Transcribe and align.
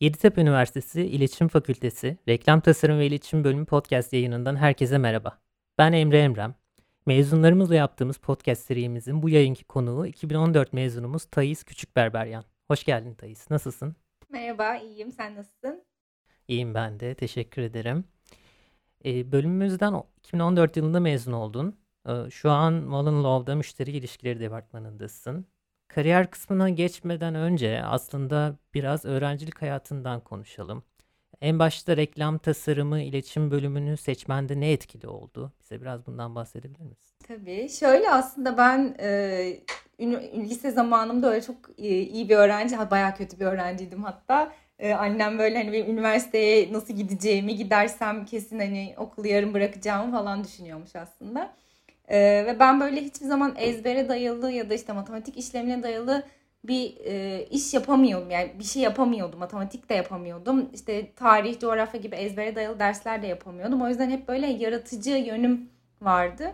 Yeditepe 0.00 0.40
Üniversitesi 0.40 1.02
İletişim 1.02 1.48
Fakültesi 1.48 2.18
Reklam 2.28 2.60
Tasarım 2.60 2.98
ve 2.98 3.06
İletişim 3.06 3.44
Bölümü 3.44 3.66
podcast 3.66 4.12
yayınından 4.12 4.56
herkese 4.56 4.98
merhaba. 4.98 5.38
Ben 5.78 5.92
Emre 5.92 6.18
Emrem. 6.18 6.54
Mezunlarımızla 7.06 7.74
yaptığımız 7.74 8.18
podcast 8.18 8.62
serimizin 8.66 9.22
bu 9.22 9.28
yayınki 9.28 9.64
konuğu 9.64 10.06
2014 10.06 10.72
mezunumuz 10.72 11.24
Tayis 11.24 11.64
Küçükberberyan. 11.64 12.44
Hoş 12.68 12.84
geldin 12.84 13.14
Tayis. 13.14 13.50
Nasılsın? 13.50 13.96
Merhaba, 14.28 14.76
iyiyim. 14.76 15.12
Sen 15.12 15.36
nasılsın? 15.36 15.84
İyiyim 16.48 16.74
ben 16.74 17.00
de. 17.00 17.14
Teşekkür 17.14 17.62
ederim. 17.62 18.04
Ee, 19.04 19.32
bölümümüzden 19.32 20.02
2014 20.18 20.76
yılında 20.76 21.00
mezun 21.00 21.32
oldun. 21.32 21.76
Ee, 22.08 22.30
şu 22.30 22.50
an 22.50 22.72
Mullen 22.74 23.24
Law'da 23.24 23.54
müşteri 23.54 23.90
ilişkileri 23.90 24.40
departmanındasın. 24.40 25.46
Kariyer 25.94 26.30
kısmına 26.30 26.68
geçmeden 26.68 27.34
önce 27.34 27.82
aslında 27.84 28.56
biraz 28.74 29.04
öğrencilik 29.04 29.62
hayatından 29.62 30.20
konuşalım. 30.20 30.82
En 31.40 31.58
başta 31.58 31.96
reklam 31.96 32.38
tasarımı, 32.38 33.00
iletişim 33.00 33.50
bölümünü 33.50 33.96
seçmende 33.96 34.60
ne 34.60 34.72
etkili 34.72 35.08
oldu? 35.08 35.52
Bize 35.60 35.80
biraz 35.80 36.06
bundan 36.06 36.34
bahsedebilir 36.34 36.84
misin? 36.84 37.16
Tabii. 37.28 37.68
Şöyle 37.68 38.10
aslında 38.10 38.56
ben 38.58 38.96
e, 39.00 39.60
lise 40.34 40.70
zamanımda 40.70 41.30
öyle 41.30 41.42
çok 41.42 41.56
e, 41.78 41.88
iyi 41.88 42.28
bir 42.28 42.36
öğrenci, 42.36 42.76
bayağı 42.90 43.16
kötü 43.16 43.40
bir 43.40 43.46
öğrenciydim 43.46 44.04
hatta. 44.04 44.52
E, 44.78 44.92
annem 44.92 45.38
böyle 45.38 45.58
hani 45.58 45.72
benim 45.72 45.90
üniversiteye 45.90 46.72
nasıl 46.72 46.94
gideceğimi, 46.94 47.56
gidersem 47.56 48.24
kesin 48.24 48.58
hani 48.58 48.94
okulu 48.96 49.26
yarım 49.26 49.54
bırakacağımı 49.54 50.12
falan 50.12 50.44
düşünüyormuş 50.44 50.96
aslında. 50.96 51.52
Ee, 52.10 52.44
ve 52.46 52.56
ben 52.60 52.80
böyle 52.80 53.02
hiçbir 53.02 53.26
zaman 53.26 53.54
ezbere 53.56 54.08
dayalı 54.08 54.50
ya 54.50 54.70
da 54.70 54.74
işte 54.74 54.92
matematik 54.92 55.36
işlemine 55.36 55.82
dayalı 55.82 56.22
bir 56.64 56.96
e, 57.04 57.44
iş 57.50 57.74
yapamıyordum. 57.74 58.30
Yani 58.30 58.52
bir 58.58 58.64
şey 58.64 58.82
yapamıyordum. 58.82 59.38
Matematik 59.38 59.90
de 59.90 59.94
yapamıyordum. 59.94 60.70
İşte 60.74 61.12
tarih, 61.14 61.60
coğrafya 61.60 62.00
gibi 62.00 62.16
ezbere 62.16 62.56
dayalı 62.56 62.78
dersler 62.78 63.22
de 63.22 63.26
yapamıyordum. 63.26 63.82
O 63.82 63.88
yüzden 63.88 64.10
hep 64.10 64.28
böyle 64.28 64.46
yaratıcı 64.46 65.10
yönüm 65.10 65.70
vardı. 66.02 66.52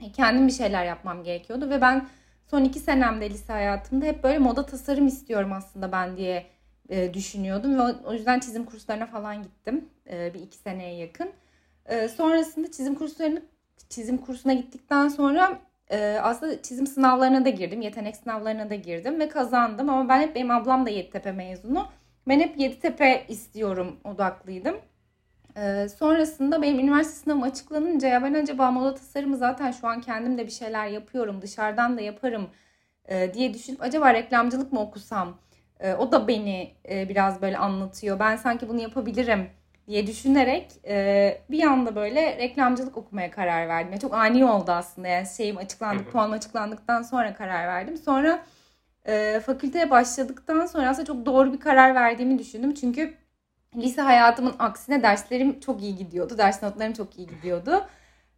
E, 0.00 0.12
kendim 0.12 0.46
bir 0.46 0.52
şeyler 0.52 0.84
yapmam 0.84 1.24
gerekiyordu 1.24 1.70
ve 1.70 1.80
ben 1.80 2.08
son 2.50 2.64
iki 2.64 2.78
senemde 2.78 3.30
lise 3.30 3.52
hayatımda 3.52 4.06
hep 4.06 4.24
böyle 4.24 4.38
moda 4.38 4.66
tasarım 4.66 5.06
istiyorum 5.06 5.52
aslında 5.52 5.92
ben 5.92 6.16
diye 6.16 6.46
e, 6.88 7.14
düşünüyordum 7.14 7.78
ve 7.78 7.82
o, 7.82 8.12
yüzden 8.12 8.40
çizim 8.40 8.64
kurslarına 8.64 9.06
falan 9.06 9.42
gittim 9.42 9.88
e, 10.10 10.34
bir 10.34 10.40
iki 10.40 10.56
seneye 10.56 10.94
yakın. 10.94 11.30
E, 11.86 12.08
sonrasında 12.08 12.70
çizim 12.70 12.94
kurslarını 12.94 13.42
çizim 13.88 14.18
kursuna 14.18 14.52
gittikten 14.52 15.08
sonra 15.08 15.58
e, 15.90 16.18
aslında 16.22 16.62
çizim 16.62 16.86
sınavlarına 16.86 17.44
da 17.44 17.48
girdim. 17.48 17.80
Yetenek 17.80 18.16
sınavlarına 18.16 18.70
da 18.70 18.74
girdim 18.74 19.20
ve 19.20 19.28
kazandım. 19.28 19.90
Ama 19.90 20.08
ben 20.08 20.20
hep 20.20 20.34
benim 20.34 20.50
ablam 20.50 20.86
da 20.86 20.90
Yeditepe 20.90 21.32
mezunu. 21.32 21.86
Ben 22.28 22.40
hep 22.40 22.58
Yeditepe 22.58 23.24
istiyorum 23.28 23.96
odaklıydım. 24.04 24.76
E, 25.56 25.88
sonrasında 25.88 26.62
benim 26.62 26.78
üniversite 26.78 27.16
sınavım 27.16 27.42
açıklanınca 27.42 28.08
ya 28.08 28.22
ben 28.22 28.34
acaba 28.34 28.70
moda 28.70 28.94
tasarımı 28.94 29.36
zaten 29.36 29.70
şu 29.70 29.88
an 29.88 30.00
kendim 30.00 30.38
de 30.38 30.46
bir 30.46 30.52
şeyler 30.52 30.86
yapıyorum. 30.86 31.42
Dışarıdan 31.42 31.96
da 31.96 32.00
yaparım 32.00 32.48
e, 33.08 33.34
diye 33.34 33.54
düşünüp 33.54 33.82
acaba 33.82 34.14
reklamcılık 34.14 34.72
mı 34.72 34.80
okusam? 34.80 35.38
E, 35.80 35.94
o 35.94 36.12
da 36.12 36.28
beni 36.28 36.74
e, 36.90 37.08
biraz 37.08 37.42
böyle 37.42 37.58
anlatıyor. 37.58 38.18
Ben 38.18 38.36
sanki 38.36 38.68
bunu 38.68 38.80
yapabilirim 38.80 39.50
diye 39.88 40.06
düşünerek 40.06 40.72
e, 40.86 41.38
bir 41.50 41.62
anda 41.62 41.96
böyle 41.96 42.38
reklamcılık 42.38 42.96
okumaya 42.96 43.30
karar 43.30 43.68
verdim. 43.68 43.92
Yani 43.92 44.00
çok 44.00 44.14
ani 44.14 44.44
oldu 44.44 44.70
aslında 44.72 45.08
yani 45.08 45.26
şeyim 45.36 45.56
açıklandık, 45.56 46.12
puan 46.12 46.30
açıklandıktan 46.32 47.02
sonra 47.02 47.34
karar 47.34 47.66
verdim. 47.68 47.96
Sonra 47.96 48.44
e, 49.06 49.40
fakülteye 49.40 49.90
başladıktan 49.90 50.66
sonra 50.66 50.88
aslında 50.88 51.06
çok 51.06 51.26
doğru 51.26 51.52
bir 51.52 51.60
karar 51.60 51.94
verdiğimi 51.94 52.38
düşündüm. 52.38 52.74
Çünkü 52.74 53.14
lise 53.76 54.00
hayatımın 54.02 54.54
aksine 54.58 55.02
derslerim 55.02 55.60
çok 55.60 55.82
iyi 55.82 55.96
gidiyordu. 55.96 56.38
Ders 56.38 56.62
notlarım 56.62 56.92
çok 56.92 57.18
iyi 57.18 57.26
gidiyordu. 57.26 57.86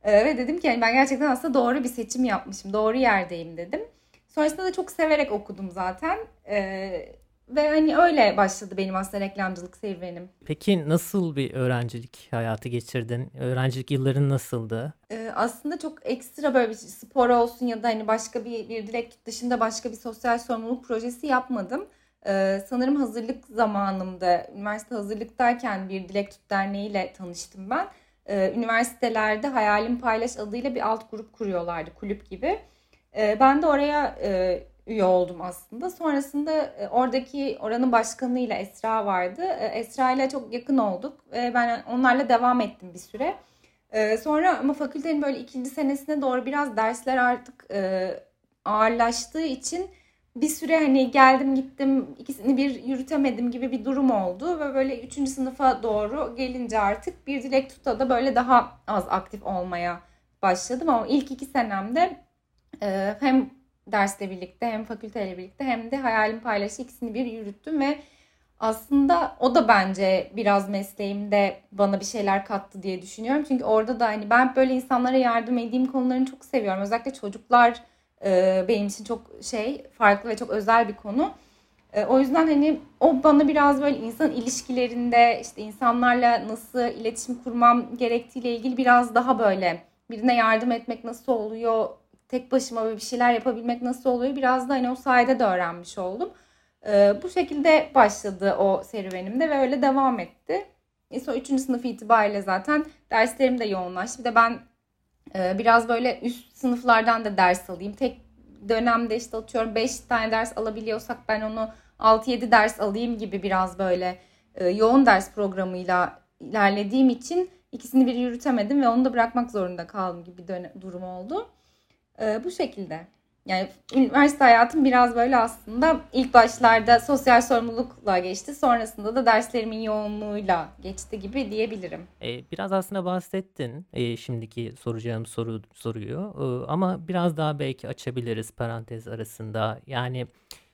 E, 0.03 0.25
ve 0.25 0.39
dedim 0.39 0.61
ki 0.61 0.67
yani 0.67 0.81
ben 0.81 0.93
gerçekten 0.93 1.31
aslında 1.31 1.55
doğru 1.55 1.85
bir 1.85 1.89
seçim 1.89 2.25
yapmışım. 2.25 2.73
Doğru 2.73 2.97
yerdeyim 2.97 3.57
dedim. 3.57 3.81
Sonrasında 4.29 4.65
da 4.65 4.73
çok 4.73 4.91
severek 4.91 5.33
okudum 5.33 5.71
zaten. 5.71 6.19
E, 6.49 7.17
ve 7.49 7.69
hani 7.69 7.97
öyle 7.97 8.37
başladı 8.37 8.75
benim 8.77 8.97
aslında 8.97 9.25
reklamcılık 9.25 9.77
serüvenim. 9.77 10.29
Peki 10.45 10.89
nasıl 10.89 11.37
bir 11.37 11.55
öğrencilik 11.55 12.29
hayatı 12.31 12.69
geçirdin? 12.69 13.31
Öğrencilik 13.41 13.91
yılların 13.91 14.29
nasıldı? 14.29 14.95
Ee, 15.11 15.31
aslında 15.35 15.79
çok 15.79 16.07
ekstra 16.07 16.55
böyle 16.55 16.69
bir 16.69 16.75
spor 16.75 17.29
olsun 17.29 17.67
ya 17.67 17.83
da 17.83 17.89
hani 17.89 18.09
başka 18.09 18.45
bir, 18.45 18.69
bir 18.69 18.87
dilek 18.87 19.27
dışında 19.27 19.61
başka 19.61 19.91
bir 19.91 19.97
sosyal 19.97 20.39
sorumluluk 20.39 20.85
projesi 20.85 21.27
yapmadım. 21.27 21.87
Ee, 22.27 22.65
sanırım 22.69 22.97
hazırlık 22.97 23.47
zamanımda, 23.47 24.47
üniversite 24.57 24.95
hazırlıktayken 24.95 25.89
bir 25.89 26.09
Dilek 26.09 26.31
Tut 26.31 26.51
Derneği 26.51 26.91
ile 26.91 27.13
tanıştım 27.13 27.71
ben. 27.71 27.89
Ee, 28.27 28.53
üniversitelerde 28.57 29.47
Hayalim 29.47 30.01
Paylaş 30.01 30.37
adıyla 30.37 30.75
bir 30.75 30.89
alt 30.89 31.11
grup 31.11 31.33
kuruyorlardı, 31.33 31.91
kulüp 31.95 32.31
gibi. 32.31 32.59
Ee, 33.17 33.37
ben 33.41 33.63
de 33.63 33.67
oraya 33.67 34.17
e, 34.23 34.63
üye 34.87 35.05
oldum 35.05 35.41
aslında. 35.41 35.91
Sonrasında 35.91 36.53
e, 36.53 36.89
oradaki 36.89 37.59
oranın 37.61 37.93
başkanıyla 37.93 38.57
Esra 38.57 39.07
vardı. 39.07 39.43
E, 39.43 39.67
Esra 39.67 40.11
ile 40.13 40.29
çok 40.29 40.53
yakın 40.53 40.79
olduk 40.79 41.25
ben 41.33 41.83
onlarla 41.91 42.29
devam 42.29 42.61
ettim 42.61 42.95
bir 42.95 42.99
süre. 42.99 43.35
E, 43.91 44.17
sonra 44.17 44.59
ama 44.59 44.73
fakültenin 44.75 45.23
böyle 45.23 45.39
ikinci 45.39 45.71
senesine 45.71 46.23
doğru 46.23 46.47
biraz 46.47 46.77
dersler 46.77 47.17
artık 47.17 47.67
ağırlaştığı 48.65 49.43
için 49.43 49.87
bir 50.37 50.49
süre 50.49 50.77
hani 50.77 51.11
geldim 51.11 51.55
gittim 51.55 52.07
ikisini 52.19 52.57
bir 52.57 52.85
yürütemedim 52.85 53.51
gibi 53.51 53.73
bir 53.73 53.85
durum 53.85 54.11
oldu 54.11 54.61
ve 54.61 54.75
böyle 54.75 55.01
üçüncü 55.01 55.31
sınıfa 55.31 55.83
doğru 55.83 56.35
gelince 56.37 56.79
artık 56.79 57.27
bir 57.27 57.43
dilek 57.43 57.71
tuta 57.71 58.01
da 58.01 58.11
böyle 58.11 58.35
daha 58.35 58.79
az 58.87 59.05
aktif 59.09 59.47
olmaya 59.47 60.01
başladım 60.43 60.89
ama 60.89 61.07
ilk 61.07 61.31
iki 61.31 61.47
senemde 61.47 62.17
hem 63.21 63.51
dersle 63.87 64.31
birlikte 64.31 64.67
hem 64.67 64.85
fakülteyle 64.85 65.39
birlikte 65.39 65.65
hem 65.65 65.91
de 65.91 65.97
hayalim 65.97 66.41
paylaşı 66.41 66.83
ikisini 66.83 67.15
bir 67.15 67.27
yürüttüm 67.27 67.81
ve 67.81 67.99
aslında 68.61 69.37
o 69.41 69.55
da 69.55 69.69
bence 69.69 70.33
biraz 70.37 70.69
mesleğimde 70.69 71.57
bana 71.73 72.01
bir 72.01 72.05
şeyler 72.05 72.45
kattı 72.45 72.83
diye 72.83 73.03
düşünüyorum. 73.03 73.45
Çünkü 73.49 73.65
orada 73.65 74.01
da 74.01 74.07
hani 74.07 74.31
ben 74.31 74.57
böyle 74.57 74.75
insanlara 74.75 75.17
yardım 75.17 75.59
edeyim 75.59 75.87
konularını 75.87 76.27
çok 76.27 76.45
seviyorum. 76.45 76.83
Özellikle 76.83 77.15
çocuklar 77.15 77.83
e, 78.25 78.65
benim 78.69 78.87
için 78.87 79.05
çok 79.05 79.31
şey 79.43 79.87
farklı 79.99 80.31
ve 80.31 80.37
çok 80.37 80.51
özel 80.51 80.89
bir 80.89 80.95
konu. 80.97 81.31
E, 81.93 82.05
o 82.05 82.19
yüzden 82.19 82.47
hani 82.47 82.81
o 83.01 83.23
bana 83.23 83.49
biraz 83.49 83.83
böyle 83.83 83.99
insan 83.99 84.31
ilişkilerinde 84.31 85.39
işte 85.43 85.63
insanlarla 85.63 86.49
nasıl 86.49 86.81
iletişim 86.81 87.35
kurmam 87.45 87.97
gerektiğiyle 87.97 88.57
ilgili 88.57 88.77
biraz 88.77 89.15
daha 89.15 89.39
böyle 89.39 89.83
birine 90.11 90.37
yardım 90.37 90.73
etmek 90.73 91.05
nasıl 91.05 91.33
oluyor 91.33 91.89
tek 92.29 92.53
başıma 92.53 92.91
bir 92.91 93.01
şeyler 93.01 93.33
yapabilmek 93.33 93.83
nasıl 93.83 94.11
oluyor 94.11 94.37
biraz 94.37 94.69
da 94.69 94.75
hani 94.75 94.91
o 94.91 94.95
sayede 94.95 95.39
de 95.39 95.45
öğrenmiş 95.45 95.99
oldum. 95.99 96.31
Ee, 96.87 97.15
bu 97.23 97.29
şekilde 97.29 97.91
başladı 97.95 98.55
o 98.59 98.83
serüvenimde 98.85 99.51
ve 99.51 99.59
öyle 99.59 99.83
devam 99.83 100.21
etti. 100.21 100.67
E 101.11 101.21
sonra 101.21 101.37
3. 101.37 101.47
sınıf 101.47 101.85
itibariyle 101.85 102.43
zaten 102.43 102.85
derslerim 103.11 103.59
de 103.59 103.65
yoğunlaştı. 103.65 104.19
Bir 104.19 104.25
de 104.25 104.35
ben 104.35 104.59
e, 105.35 105.59
biraz 105.59 105.89
böyle 105.89 106.21
üst 106.21 106.57
sınıflardan 106.57 107.25
da 107.25 107.37
ders 107.37 107.71
alayım. 107.71 107.93
Tek 107.93 108.21
dönemde 108.69 109.17
işte 109.17 109.37
atıyorum 109.37 109.75
5 109.75 110.01
tane 110.01 110.31
ders 110.33 110.59
alabiliyorsak 110.59 111.19
ben 111.29 111.41
onu 111.41 111.69
6-7 111.99 112.51
ders 112.51 112.81
alayım 112.81 113.19
gibi 113.19 113.43
biraz 113.43 113.79
böyle 113.79 114.19
e, 114.55 114.69
yoğun 114.69 115.07
ders 115.07 115.33
programıyla 115.35 116.21
ilerlediğim 116.41 117.09
için 117.09 117.51
ikisini 117.73 118.07
bir 118.07 118.15
yürütemedim 118.15 118.83
ve 118.83 118.89
onu 118.89 119.05
da 119.05 119.13
bırakmak 119.13 119.51
zorunda 119.51 119.87
kaldım 119.87 120.25
gibi 120.25 120.49
bir 120.49 120.81
durum 120.81 121.03
oldu. 121.03 121.49
E, 122.21 122.45
bu 122.45 122.51
şekilde. 122.51 123.07
Yani 123.47 123.69
üniversite 123.95 124.45
hayatım 124.45 124.85
biraz 124.85 125.17
böyle 125.17 125.37
aslında 125.37 126.01
ilk 126.13 126.35
başlarda 126.35 127.01
sosyal 127.01 127.43
sorumlulukla 127.43 128.19
geçti. 128.19 128.55
Sonrasında 128.55 129.17
da 129.17 129.27
derslerimin 129.27 129.81
yoğunluğuyla 129.81 130.69
geçti 130.83 131.21
gibi 131.21 131.51
diyebilirim. 131.51 132.07
Ee, 132.23 132.51
biraz 132.53 132.73
aslında 132.73 133.05
bahsettin 133.05 133.87
e, 133.93 134.17
şimdiki 134.17 134.75
soracağım 134.81 135.27
soru 135.27 135.63
soruyu. 135.75 136.35
E, 136.39 136.71
ama 136.71 137.09
biraz 137.09 137.37
daha 137.37 137.59
belki 137.59 137.89
açabiliriz 137.89 138.51
parantez 138.51 139.09
arasında. 139.09 139.81
Yani 139.87 140.27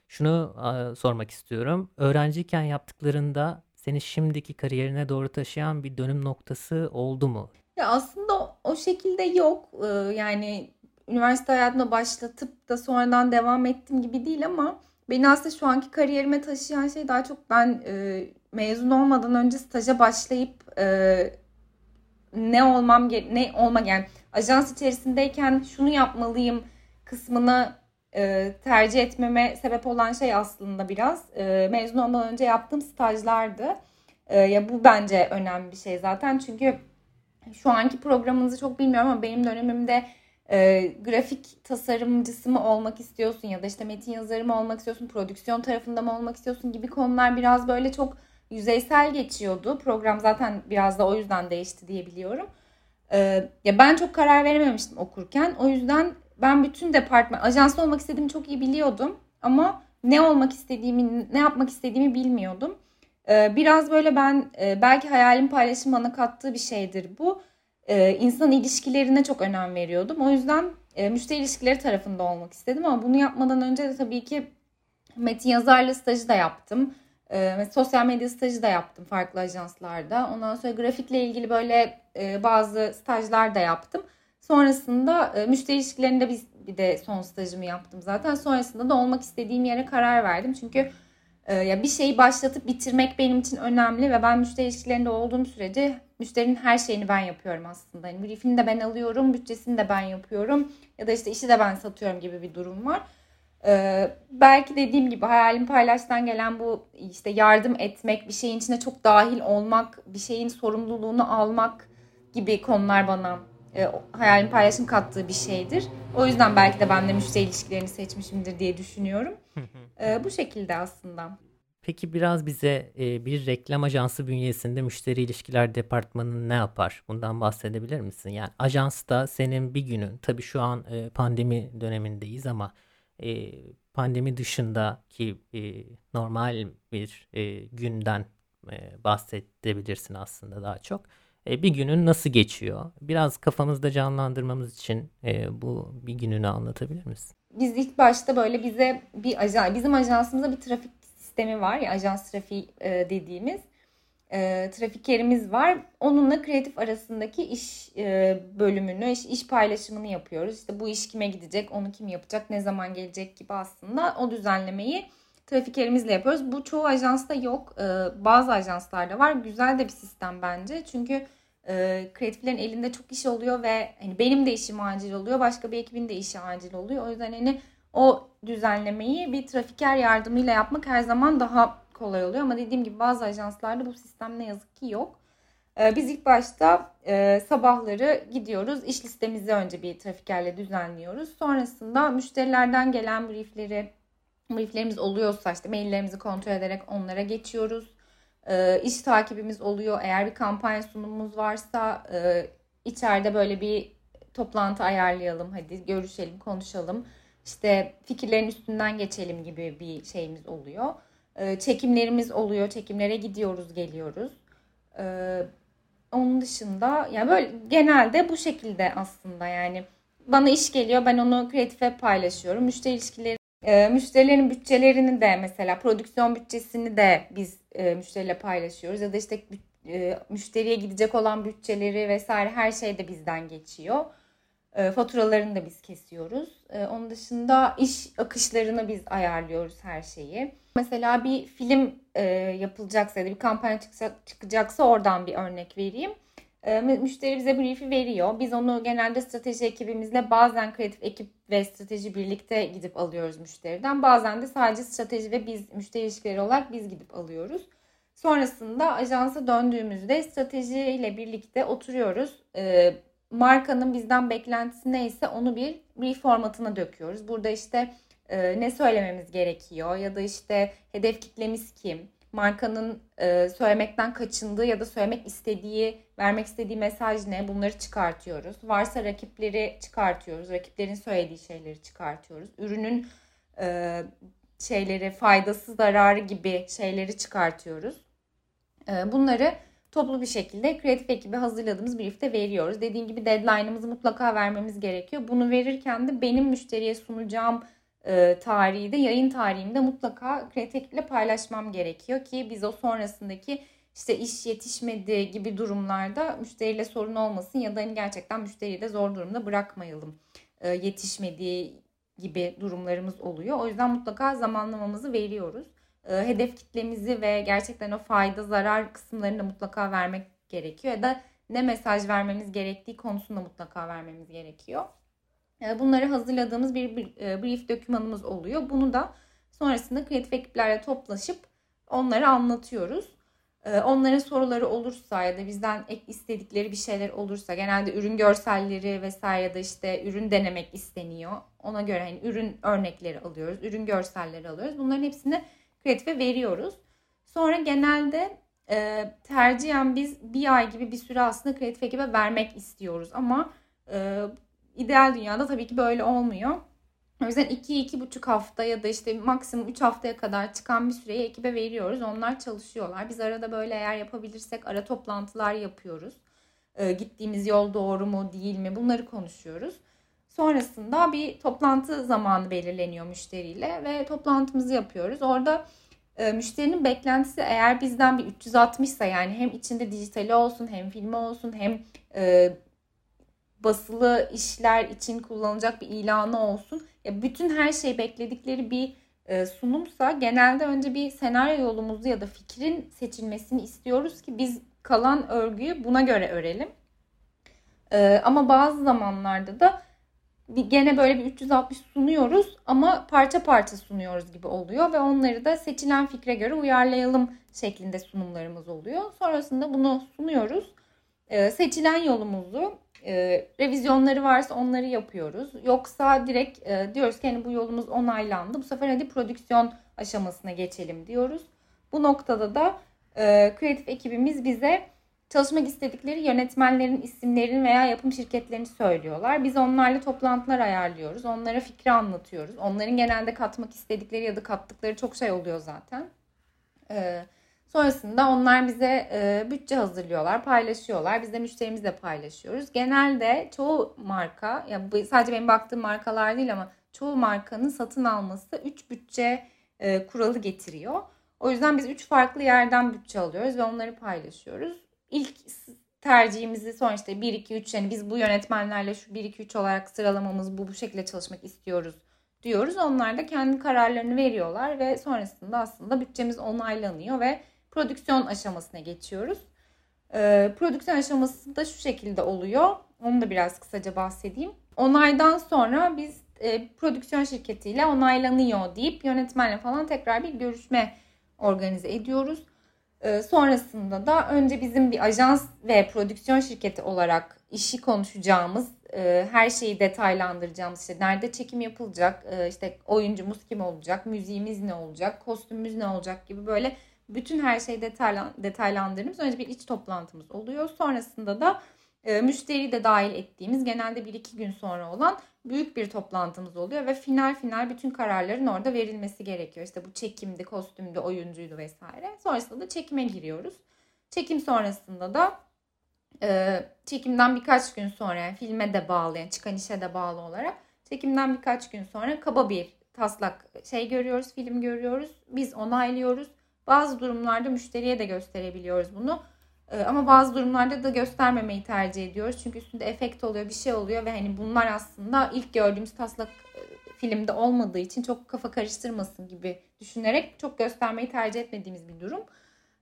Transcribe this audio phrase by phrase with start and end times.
[0.09, 1.91] şunu e, sormak istiyorum.
[1.97, 7.50] Öğrenciyken yaptıklarında seni şimdiki kariyerine doğru taşıyan bir dönüm noktası oldu mu?
[7.77, 9.69] Ya aslında o, şekilde yok.
[9.85, 10.71] Ee, yani
[11.08, 16.40] üniversite hayatına başlatıp da sonradan devam ettim gibi değil ama beni aslında şu anki kariyerime
[16.40, 21.37] taşıyan şey daha çok ben e, mezun olmadan önce staja başlayıp e,
[22.37, 26.64] ne olmam ne olma yani ajans içerisindeyken şunu yapmalıyım
[27.05, 27.76] kısmına
[28.14, 33.76] e, tercih etmeme sebep olan şey aslında biraz e, mezun olmadan önce yaptığım stajlardı.
[34.26, 36.78] E, ya bu bence önemli bir şey zaten çünkü
[37.52, 40.05] şu anki programınızı çok bilmiyorum ama benim dönemimde
[40.50, 45.61] e, grafik tasarımcısı mı olmak istiyorsun ya da işte metin yazarı mı olmak istiyorsun, prodüksiyon
[45.61, 48.17] tarafında mı olmak istiyorsun gibi konular biraz böyle çok
[48.50, 49.79] yüzeysel geçiyordu.
[49.79, 52.47] Program zaten biraz da o yüzden değişti diye biliyorum.
[53.12, 55.55] E, ya ben çok karar verememiştim okurken.
[55.59, 59.17] O yüzden ben bütün departman, ajanslı olmak istediğimi çok iyi biliyordum.
[59.43, 62.79] Ama ne olmak istediğimi, ne yapmak istediğimi bilmiyordum.
[63.29, 67.43] E, biraz böyle ben e, belki hayalim paylaşım bana kattığı bir şeydir bu
[67.87, 70.20] e, insan ilişkilerine çok önem veriyordum.
[70.20, 70.64] O yüzden
[70.96, 74.46] e, müşteri ilişkileri tarafında olmak istedim ama bunu yapmadan önce de tabii ki
[75.17, 76.94] metin yazarlığı stajı da yaptım.
[77.31, 80.31] E, sosyal medya stajı da yaptım farklı ajanslarda.
[80.34, 84.02] Ondan sonra grafikle ilgili böyle e, bazı stajlar da yaptım.
[84.40, 88.34] Sonrasında e, müşteri ilişkilerinde bir, bir de son stajımı yaptım zaten.
[88.34, 90.52] Sonrasında da olmak istediğim yere karar verdim.
[90.52, 90.90] Çünkü
[91.49, 96.56] ya bir şeyi başlatıp bitirmek benim için önemli ve ben müşteri ilişkilerinde olduğum sürece müşterinin
[96.56, 98.09] her şeyini ben yapıyorum aslında.
[98.09, 101.75] Yani briefini de ben alıyorum, bütçesini de ben yapıyorum ya da işte işi de ben
[101.75, 103.00] satıyorum gibi bir durum var.
[103.67, 109.05] Ee, belki dediğim gibi hayalim paylaştan gelen bu işte yardım etmek, bir şeyin içine çok
[109.05, 111.89] dahil olmak, bir şeyin sorumluluğunu almak
[112.33, 113.39] gibi konular bana
[113.76, 115.84] e, hayalim paylaşım kattığı bir şeydir.
[116.16, 119.34] O yüzden belki de ben de müşteri ilişkilerini seçmişimdir diye düşünüyorum.
[120.04, 121.38] e, bu şekilde aslında.
[121.82, 127.02] Peki biraz bize e, bir reklam ajansı bünyesinde müşteri ilişkiler departmanı ne yapar?
[127.08, 128.30] Bundan bahsedebilir misin?
[128.30, 132.72] Yani ajansta senin bir günün, tabii şu an e, pandemi dönemindeyiz ama
[133.22, 133.52] e,
[133.94, 135.84] pandemi dışındaki e,
[136.14, 138.26] normal bir e, günden
[138.72, 141.04] e, bahsedebilirsin aslında daha çok.
[141.47, 142.91] E, bir günün nasıl geçiyor?
[143.00, 147.37] Biraz kafamızda canlandırmamız için e, bu bir gününü anlatabilir misin?
[147.50, 152.31] Biz ilk başta böyle bize bir ajan, bizim ajansımızda bir trafik sistemi var ya ajans
[152.31, 153.61] trafiği e, dediğimiz
[154.33, 155.79] e, trafikerimiz var.
[156.00, 160.59] Onunla kreatif arasındaki iş e, bölümünü, iş, iş paylaşımını yapıyoruz.
[160.59, 165.05] İşte bu iş kime gidecek, onu kim yapacak, ne zaman gelecek gibi aslında o düzenlemeyi
[165.52, 166.52] trafikerimizle yapıyoruz.
[166.52, 167.75] Bu çoğu ajansta yok.
[167.78, 167.84] E,
[168.25, 169.32] bazı ajanslarda var.
[169.32, 170.84] Güzel de bir sistem bence.
[170.84, 171.26] Çünkü
[171.69, 175.40] e, kreatiflerin elinde çok iş oluyor ve hani benim de işim acil oluyor.
[175.40, 177.06] Başka bir ekibin de işi acil oluyor.
[177.06, 177.60] O yüzden hani
[177.93, 182.43] o düzenlemeyi bir trafiker yardımıyla yapmak her zaman daha kolay oluyor.
[182.43, 185.19] Ama dediğim gibi bazı ajanslarda bu sistem ne yazık ki yok.
[185.81, 188.84] Ee, biz ilk başta e, sabahları gidiyoruz.
[188.84, 191.28] İş listemizi önce bir trafikerle düzenliyoruz.
[191.38, 193.90] Sonrasında müşterilerden gelen briefleri,
[194.56, 197.94] brieflerimiz oluyorsa işte maillerimizi kontrol ederek onlara geçiyoruz.
[198.46, 200.00] E, iş takibimiz oluyor.
[200.02, 202.46] Eğer bir kampanya sunumumuz varsa e,
[202.84, 203.93] içeride böyle bir
[204.34, 205.52] toplantı ayarlayalım.
[205.52, 207.06] Hadi görüşelim, konuşalım
[207.44, 210.94] işte fikirlerin üstünden geçelim gibi bir şeyimiz oluyor.
[211.37, 212.69] E, çekimlerimiz oluyor.
[212.69, 214.32] Çekimlere gidiyoruz, geliyoruz.
[214.98, 215.05] E,
[216.12, 219.84] onun dışında yani böyle genelde bu şekilde aslında yani
[220.26, 222.64] bana iş geliyor ben onu kreatife paylaşıyorum.
[222.64, 229.12] Müşteri ilişkileri e, müşterilerin bütçelerini de mesela prodüksiyon bütçesini de biz e, müşteriyle paylaşıyoruz ya
[229.12, 229.41] da işte
[229.86, 234.05] e, müşteriye gidecek olan bütçeleri vesaire her şey de bizden geçiyor.
[234.75, 236.48] E, faturalarını da biz kesiyoruz.
[236.70, 240.55] E, onun dışında iş akışlarını biz ayarlıyoruz her şeyi.
[240.77, 242.22] Mesela bir film e,
[242.60, 243.81] yapılacaksa ya da bir kampanya
[244.27, 246.13] çıkacaksa oradan bir örnek vereyim.
[246.82, 248.40] Müşteri bize brief'i veriyor.
[248.40, 254.02] Biz onu genelde strateji ekibimizle bazen kreatif ekip ve strateji birlikte gidip alıyoruz müşteriden.
[254.02, 257.62] Bazen de sadece strateji ve biz müşteri ilişkileri olarak biz gidip alıyoruz.
[258.14, 262.42] Sonrasında ajansa döndüğümüzde stratejiyle birlikte oturuyoruz
[263.32, 267.28] markanın bizden beklentisi neyse onu bir brief formatına döküyoruz.
[267.28, 267.94] Burada işte
[268.28, 272.08] e, ne söylememiz gerekiyor ya da işte hedef kitlemiz kim?
[272.32, 277.48] Markanın e, söylemekten kaçındığı ya da söylemek istediği, vermek istediği mesaj ne?
[277.48, 278.56] Bunları çıkartıyoruz.
[278.65, 280.51] Varsa rakipleri çıkartıyoruz.
[280.51, 282.48] Rakiplerin söylediği şeyleri çıkartıyoruz.
[282.58, 283.06] Ürünün
[283.60, 284.03] e,
[284.58, 288.05] şeyleri, faydası, zararı gibi şeyleri çıkartıyoruz.
[288.89, 289.55] E, bunları
[289.91, 292.81] toplu bir şekilde kreatif ekibi hazırladığımız briefte veriyoruz.
[292.81, 295.22] Dediğim gibi deadline'ımızı mutlaka vermemiz gerekiyor.
[295.29, 297.65] Bunu verirken de benim müşteriye sunacağım
[298.06, 303.63] e, tarihi de yayın tarihini de mutlaka kreatif paylaşmam gerekiyor ki biz o sonrasındaki
[303.94, 309.15] işte iş yetişmedi gibi durumlarda müşteriyle sorun olmasın ya da hani gerçekten müşteriyi de zor
[309.15, 310.19] durumda bırakmayalım.
[310.61, 311.82] E, yetişmediği
[312.19, 313.61] gibi durumlarımız oluyor.
[313.61, 315.67] O yüzden mutlaka zamanlamamızı veriyoruz
[316.09, 321.21] e, hedef kitlemizi ve gerçekten o fayda zarar kısımlarını da mutlaka vermek gerekiyor ya da
[321.51, 324.85] ne mesaj vermemiz gerektiği konusunda mutlaka vermemiz gerekiyor.
[325.62, 328.70] E, bunları hazırladığımız bir, e, brief dokümanımız oluyor.
[328.70, 329.14] Bunu da
[329.50, 331.38] sonrasında kreatif ekiplerle toplaşıp
[331.90, 333.08] onları anlatıyoruz.
[333.64, 339.02] E, onların soruları olursa ya da bizden ek istedikleri bir şeyler olursa genelde ürün görselleri
[339.02, 341.32] vesaire ya da işte ürün denemek isteniyor.
[341.58, 344.78] Ona göre hani ürün örnekleri alıyoruz, ürün görselleri alıyoruz.
[344.78, 345.44] Bunların hepsini
[345.84, 346.74] kreatife veriyoruz.
[347.24, 348.36] Sonra genelde
[348.70, 353.10] e, tercihen biz bir ay gibi bir süre aslında kreatif ekibe vermek istiyoruz.
[353.12, 353.52] Ama
[353.92, 354.22] e,
[354.76, 356.56] ideal dünyada tabii ki böyle olmuyor.
[357.22, 361.55] O yüzden 2-2,5 hafta ya da işte maksimum 3 haftaya kadar çıkan bir süreyi ekibe
[361.55, 362.02] veriyoruz.
[362.02, 363.08] Onlar çalışıyorlar.
[363.08, 366.14] Biz arada böyle eğer yapabilirsek ara toplantılar yapıyoruz.
[366.74, 369.74] Ee, gittiğimiz yol doğru mu değil mi bunları konuşuyoruz.
[370.29, 375.22] Sonrasında bir toplantı zamanı belirleniyor müşteriyle ve toplantımızı yapıyoruz.
[375.22, 375.67] Orada
[376.17, 381.17] e, müşterinin beklentisi eğer bizden bir 360 ise yani hem içinde dijitali olsun hem filmi
[381.17, 381.82] olsun hem
[382.14, 382.52] e,
[383.64, 386.82] basılı işler için kullanılacak bir ilanı olsun.
[387.04, 392.26] Ya bütün her şey bekledikleri bir e, sunumsa genelde önce bir senaryo yolumuzu ya da
[392.26, 396.69] fikrin seçilmesini istiyoruz ki biz kalan örgüyü buna göre örelim.
[397.92, 399.82] E, ama bazı zamanlarda da
[400.48, 405.56] bir, gene böyle bir 360 sunuyoruz ama parça parça sunuyoruz gibi oluyor ve onları da
[405.56, 409.02] seçilen fikre göre uyarlayalım şeklinde sunumlarımız oluyor.
[409.19, 410.74] Sonrasında bunu sunuyoruz.
[411.28, 415.53] E, seçilen yolumuzu e, revizyonları varsa onları yapıyoruz.
[415.65, 418.59] Yoksa direkt e, diyoruz ki hani bu yolumuz onaylandı.
[418.59, 421.43] Bu sefer hadi prodüksiyon aşamasına geçelim diyoruz.
[421.93, 422.75] Bu noktada da
[423.17, 424.82] e, kreatif ekibimiz bize
[425.29, 429.44] çalışmak istedikleri yönetmenlerin isimlerini veya yapım şirketlerini söylüyorlar.
[429.44, 431.25] Biz onlarla toplantılar ayarlıyoruz.
[431.25, 432.59] Onlara fikri anlatıyoruz.
[432.59, 436.05] Onların genelde katmak istedikleri ya da kattıkları çok şey oluyor zaten.
[436.91, 437.27] Evet
[437.72, 441.22] Sonrasında onlar bize e, bütçe hazırlıyorlar, paylaşıyorlar.
[441.22, 442.72] Biz de müşterimizle paylaşıyoruz.
[442.72, 448.91] Genelde çoğu marka, ya sadece benim baktığım markalar değil ama çoğu markanın satın alması 3
[448.91, 449.48] bütçe
[449.79, 451.02] e, kuralı getiriyor.
[451.41, 454.76] O yüzden biz 3 farklı yerden bütçe alıyoruz ve onları paylaşıyoruz.
[455.10, 455.36] İlk
[456.00, 459.91] tercihimizi sonra işte 1 2 3 yani biz bu yönetmenlerle şu 1 2 3 olarak
[459.91, 461.94] sıralamamız bu bu şekilde çalışmak istiyoruz
[462.43, 462.76] diyoruz.
[462.76, 467.41] Onlar da kendi kararlarını veriyorlar ve sonrasında aslında bütçemiz onaylanıyor ve
[467.72, 469.38] prodüksiyon aşamasına geçiyoruz.
[470.14, 472.76] E, prodüksiyon aşaması da şu şekilde oluyor.
[473.05, 474.50] Onu da biraz kısaca bahsedeyim.
[474.76, 480.94] Onaydan sonra biz e, prodüksiyon şirketiyle onaylanıyor deyip yönetmenle falan tekrar bir görüşme
[481.38, 482.46] organize ediyoruz.
[483.00, 489.50] E, sonrasında da önce bizim bir ajans ve prodüksiyon şirketi olarak işi konuşacağımız, e, her
[489.50, 495.76] şeyi detaylandıracağımız işte nerede çekim yapılacak, e, işte oyuncumuz kim olacak, müziğimiz ne olacak, kostümümüz
[495.76, 496.76] ne olacak gibi böyle
[497.09, 500.69] bütün her şeyi detaylan, detaylandırdığımız önce bir iç toplantımız oluyor.
[500.69, 501.63] Sonrasında da
[502.05, 506.94] e, müşteri de dahil ettiğimiz genelde 1-2 gün sonra olan büyük bir toplantımız oluyor ve
[506.94, 509.67] final final bütün kararların orada verilmesi gerekiyor.
[509.67, 512.11] İşte bu çekimdi, kostümdü, oyuncuydu vesaire.
[512.23, 513.55] Sonrasında da çekime giriyoruz.
[514.11, 515.40] Çekim sonrasında da
[516.23, 520.55] e, çekimden birkaç gün sonra yani filme de bağlı yani çıkan işe de bağlı olarak
[520.88, 525.11] çekimden birkaç gün sonra kaba bir taslak şey görüyoruz, film görüyoruz.
[525.29, 526.29] Biz onaylıyoruz
[526.66, 529.22] bazı durumlarda müşteriye de gösterebiliyoruz bunu.
[529.70, 532.40] Ee, ama bazı durumlarda da göstermemeyi tercih ediyoruz.
[532.42, 536.61] Çünkü üstünde efekt oluyor, bir şey oluyor ve hani bunlar aslında ilk gördüğümüz taslak e,
[536.96, 542.20] filmde olmadığı için çok kafa karıştırmasın gibi düşünerek çok göstermeyi tercih etmediğimiz bir durum.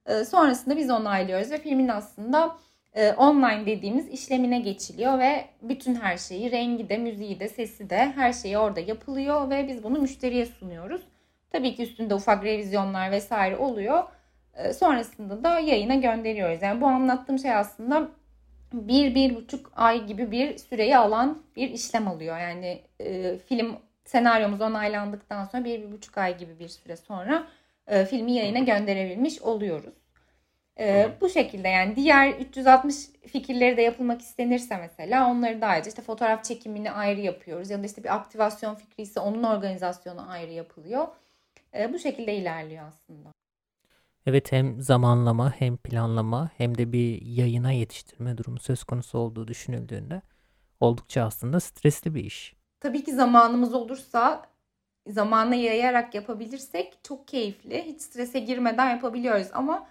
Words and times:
Ee, 0.06 0.24
sonrasında 0.24 0.76
biz 0.76 0.90
onaylıyoruz 0.90 1.50
ve 1.50 1.58
filmin 1.58 1.88
aslında 1.88 2.56
e, 2.94 3.12
online 3.12 3.66
dediğimiz 3.66 4.08
işlemine 4.08 4.60
geçiliyor 4.60 5.18
ve 5.18 5.44
bütün 5.62 5.94
her 5.94 6.16
şeyi, 6.16 6.50
rengi 6.50 6.88
de, 6.88 6.98
müziği 6.98 7.40
de, 7.40 7.48
sesi 7.48 7.90
de 7.90 8.12
her 8.16 8.32
şeyi 8.32 8.58
orada 8.58 8.80
yapılıyor 8.80 9.50
ve 9.50 9.68
biz 9.68 9.82
bunu 9.82 9.98
müşteriye 9.98 10.46
sunuyoruz. 10.46 11.02
Tabii 11.50 11.74
ki 11.74 11.82
üstünde 11.82 12.14
ufak 12.14 12.44
revizyonlar 12.44 13.10
vesaire 13.10 13.56
oluyor. 13.56 14.04
E, 14.54 14.72
sonrasında 14.72 15.44
da 15.44 15.58
yayına 15.58 15.94
gönderiyoruz. 15.94 16.62
Yani 16.62 16.80
bu 16.80 16.86
anlattığım 16.86 17.38
şey 17.38 17.54
aslında 17.54 18.08
bir, 18.72 19.14
bir 19.14 19.36
buçuk 19.36 19.72
ay 19.76 20.06
gibi 20.06 20.30
bir 20.30 20.58
süreyi 20.58 20.96
alan 20.96 21.42
bir 21.56 21.70
işlem 21.70 22.06
oluyor. 22.06 22.38
Yani 22.38 22.82
e, 23.00 23.38
film 23.38 23.76
senaryomuz 24.04 24.60
onaylandıktan 24.60 25.44
sonra 25.44 25.64
bir, 25.64 25.82
bir 25.82 25.92
buçuk 25.92 26.18
ay 26.18 26.38
gibi 26.38 26.58
bir 26.58 26.68
süre 26.68 26.96
sonra 26.96 27.46
e, 27.86 28.04
filmi 28.04 28.32
yayına 28.32 28.58
gönderebilmiş 28.58 29.42
oluyoruz. 29.42 29.94
E, 30.80 31.08
bu 31.20 31.28
şekilde 31.28 31.68
yani 31.68 31.96
diğer 31.96 32.28
360 32.30 32.96
fikirleri 33.26 33.76
de 33.76 33.82
yapılmak 33.82 34.20
istenirse 34.20 34.76
mesela 34.76 35.30
onları 35.30 35.60
da 35.60 35.66
ayrıca 35.66 35.88
işte 35.88 36.02
fotoğraf 36.02 36.44
çekimini 36.44 36.90
ayrı 36.90 37.20
yapıyoruz. 37.20 37.70
Ya 37.70 37.82
da 37.82 37.86
işte 37.86 38.04
bir 38.04 38.14
aktivasyon 38.14 38.74
fikri 38.74 39.02
ise 39.02 39.20
onun 39.20 39.42
organizasyonu 39.42 40.30
ayrı 40.30 40.52
yapılıyor. 40.52 41.08
E, 41.78 41.92
bu 41.92 41.98
şekilde 41.98 42.34
ilerliyor 42.34 42.84
aslında. 42.88 43.32
Evet 44.26 44.52
hem 44.52 44.80
zamanlama 44.80 45.52
hem 45.58 45.76
planlama 45.76 46.50
hem 46.56 46.78
de 46.78 46.92
bir 46.92 47.22
yayına 47.22 47.72
yetiştirme 47.72 48.38
durumu 48.38 48.58
söz 48.58 48.84
konusu 48.84 49.18
olduğu 49.18 49.48
düşünüldüğünde 49.48 50.22
oldukça 50.80 51.22
aslında 51.22 51.60
stresli 51.60 52.14
bir 52.14 52.24
iş. 52.24 52.56
Tabii 52.80 53.04
ki 53.04 53.12
zamanımız 53.12 53.74
olursa 53.74 54.46
zamanla 55.06 55.54
yayarak 55.54 56.14
yapabilirsek 56.14 56.98
çok 57.02 57.28
keyifli. 57.28 57.84
Hiç 57.84 58.02
strese 58.02 58.38
girmeden 58.38 58.90
yapabiliyoruz 58.90 59.48
ama 59.52 59.86